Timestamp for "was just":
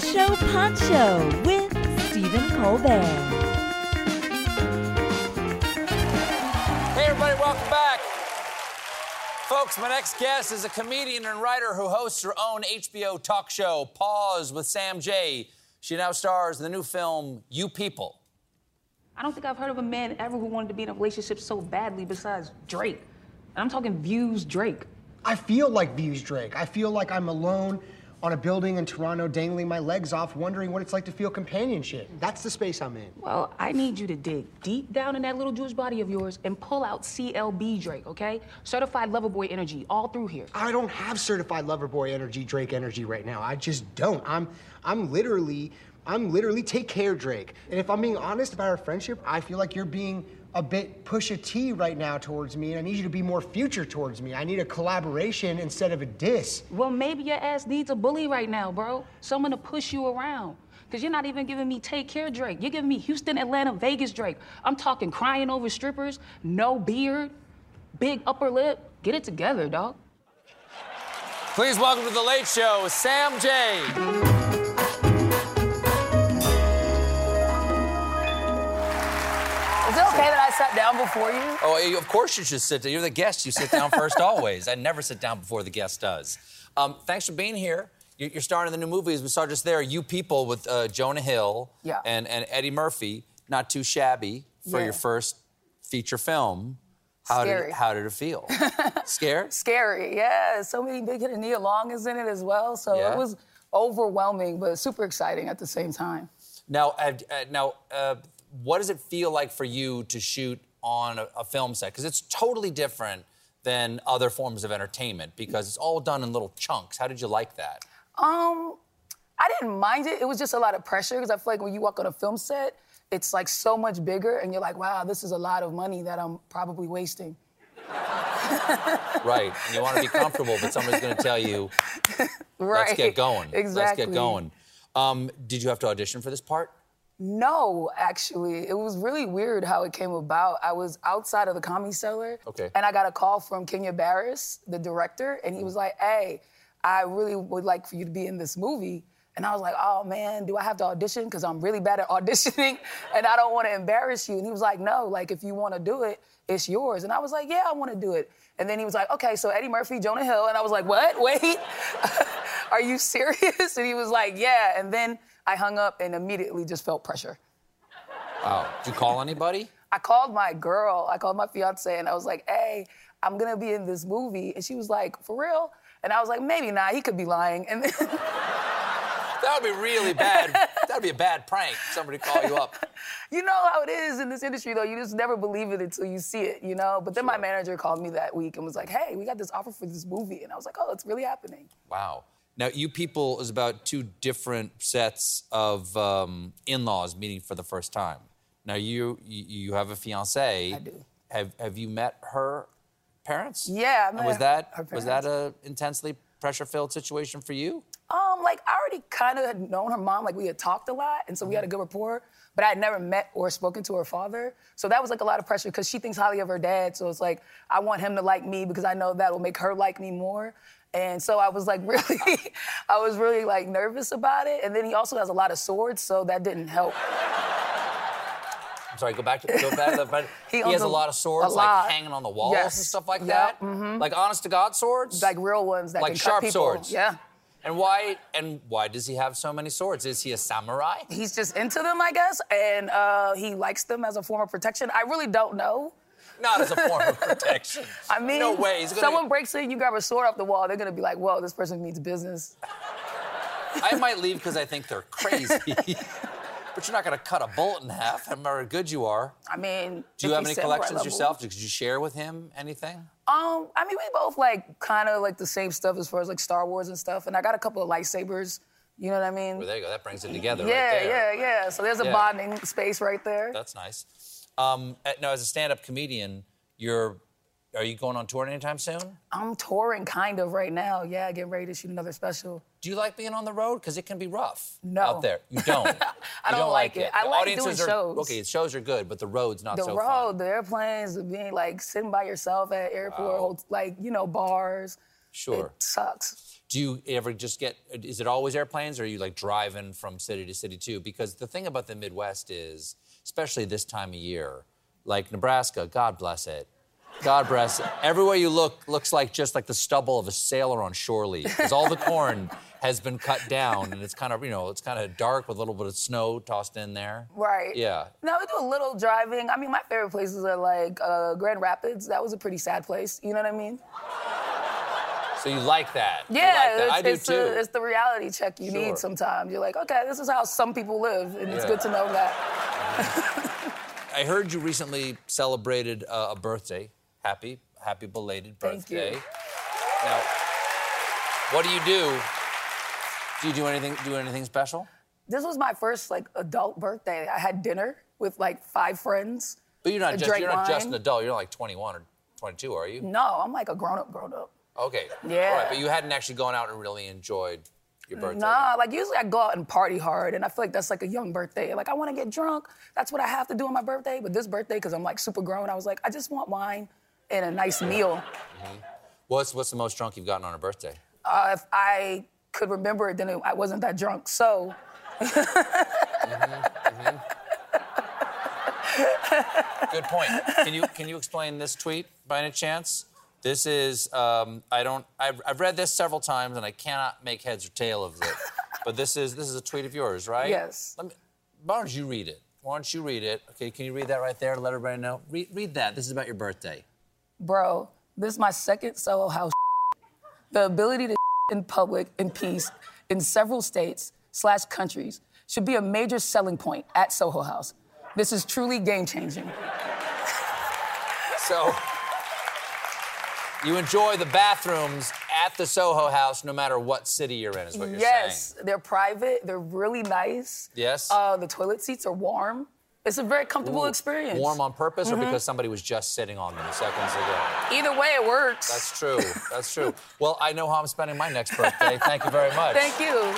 120.26-120.54, 425.68-426.14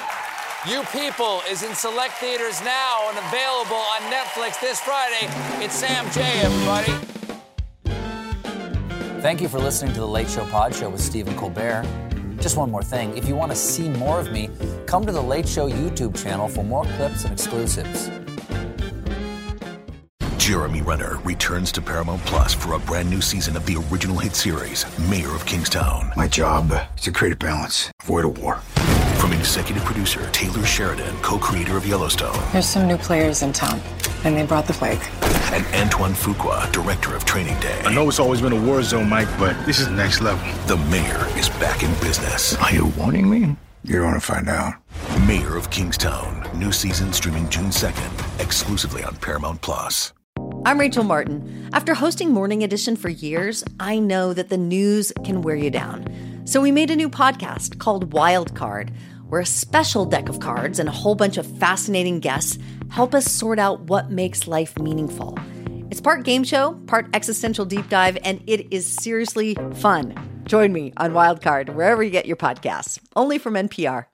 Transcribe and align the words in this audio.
You 0.65 0.83
People 0.93 1.43
is 1.51 1.63
in 1.65 1.75
select 1.75 2.15
theaters 2.15 2.61
now 2.63 3.09
and 3.09 3.19
available 3.19 3.77
on 3.77 4.01
Netflix 4.13 4.61
this 4.61 4.81
Friday. 4.81 5.27
It's 5.65 5.75
Sam 5.75 6.09
Jay, 6.11 6.41
everybody. 6.43 7.22
Thank 9.23 9.41
you 9.41 9.47
for 9.47 9.61
listening 9.61 9.95
to 9.95 10.01
the 10.01 10.09
Late 10.09 10.29
Show 10.29 10.45
Pod 10.47 10.75
Show 10.75 10.91
with 10.91 11.01
Stephen 11.01 11.37
Colbert. 11.37 11.87
Just 12.41 12.57
one 12.57 12.73
more 12.73 12.83
thing. 12.83 13.17
If 13.17 13.29
you 13.29 13.37
want 13.37 13.53
to 13.53 13.57
see 13.57 13.89
more 13.89 14.19
of 14.19 14.33
me, 14.33 14.51
come 14.87 15.07
to 15.07 15.13
the 15.13 15.23
Late 15.23 15.47
Show 15.47 15.71
YouTube 15.71 16.21
channel 16.21 16.49
for 16.49 16.65
more 16.65 16.85
clips 16.97 17.23
and 17.23 17.33
exclusives. 17.33 18.11
Jeremy 20.39 20.83
Renner 20.83 21.19
returns 21.19 21.71
to 21.71 21.81
Paramount 21.81 22.21
Plus 22.23 22.53
for 22.53 22.73
a 22.73 22.81
brand 22.81 23.09
new 23.09 23.21
season 23.21 23.57
of 23.57 23.65
the 23.65 23.77
original 23.93 24.19
hit 24.19 24.35
series, 24.35 24.85
Mayor 25.09 25.33
of 25.33 25.47
Kingstown. 25.47 26.11
My 26.17 26.27
job 26.27 26.73
is 26.97 27.05
to 27.05 27.13
create 27.13 27.35
a 27.35 27.37
balance, 27.37 27.93
avoid 28.03 28.25
a 28.25 28.29
war. 28.29 28.61
From 29.23 29.33
executive 29.35 29.85
producer 29.85 30.29
Taylor 30.33 30.65
Sheridan, 30.67 31.17
co 31.23 31.39
creator 31.39 31.77
of 31.77 31.87
Yellowstone, 31.87 32.37
There's 32.53 32.67
some 32.67 32.89
new 32.89 32.97
players 32.97 33.43
in 33.43 33.53
town, 33.53 33.81
and 34.25 34.37
they 34.37 34.45
brought 34.45 34.67
the 34.67 34.73
plague. 34.73 34.99
and 35.53 35.65
Antoine 35.77 36.11
Fuqua, 36.11 36.73
director 36.73 37.15
of 37.15 37.25
Training 37.25 37.57
Day. 37.61 37.81
I 37.85 37.95
know 37.95 38.09
it's 38.09 38.19
always 38.19 38.41
been 38.41 38.53
a 38.53 38.61
war 38.61 38.83
zone, 38.83 39.09
Mike, 39.09 39.29
but 39.39 39.55
this 39.65 39.79
is 39.79 39.87
next 39.87 40.23
level. 40.23 40.45
The 40.67 40.77
mayor 40.91 41.25
is 41.39 41.49
back 41.49 41.85
in 41.85 41.91
business. 42.01 42.57
Are 42.57 42.75
you 42.75 42.87
warning 42.99 43.31
me? 43.31 43.55
You're 43.85 44.01
going 44.03 44.15
to 44.15 44.21
find 44.21 44.49
out. 44.49 44.75
Mayor 45.25 45.57
of 45.57 45.71
Kingstown. 45.71 46.49
New 46.59 46.73
season 46.73 47.13
streaming 47.13 47.49
June 47.49 47.71
2nd, 47.71 48.41
exclusively 48.41 49.05
on 49.05 49.15
Paramount 49.19 49.61
Plus. 49.61 50.13
I'm 50.67 50.81
Rachel 50.81 51.05
Martin. 51.05 51.71
After 51.73 51.95
hosting 51.95 52.33
Morning 52.33 52.65
Edition 52.65 52.97
for 52.97 53.09
years, 53.09 53.63
I 53.79 54.01
know 54.01 54.33
that 54.35 54.49
the 54.49 54.59
news 54.59 55.13
can 55.25 55.43
wear 55.43 55.55
you 55.55 55.71
down. 55.71 56.09
So 56.45 56.61
we 56.61 56.73
made 56.73 56.91
a 56.91 56.97
new 56.97 57.09
podcast 57.09 57.79
called 57.79 58.13
Wild 58.13 58.57
Card, 58.57 58.91
where 59.33 59.41
a 59.41 59.47
special 59.47 60.05
deck 60.05 60.29
of 60.29 60.41
cards 60.41 60.79
and 60.79 60.91
a 60.91 60.93
whole 60.93 61.15
bunch 61.15 61.39
of 61.39 61.47
fascinating 61.59 62.21
guests 62.21 62.59
help 62.91 63.15
us 63.15 63.25
sort 63.25 63.59
out 63.59 63.81
what 63.85 64.11
makes 64.11 64.47
life 64.47 64.79
meaningful. 64.79 65.39
It's 65.91 66.03
part 66.03 66.25
game 66.25 66.45
show, 66.45 66.75
part 66.87 67.07
existential 67.15 67.65
deep 67.65 67.89
dive, 67.89 68.19
and 68.25 68.43
it 68.47 68.71
is 68.71 68.87
seriously 68.87 69.57
fun. 69.77 70.15
Join 70.45 70.71
me 70.71 70.93
on 70.99 71.13
Wildcard, 71.13 71.75
wherever 71.75 72.03
you 72.03 72.11
get 72.11 72.27
your 72.27 72.37
podcasts, 72.37 72.99
only 73.17 73.39
from 73.39 73.55
NPR. 73.55 74.12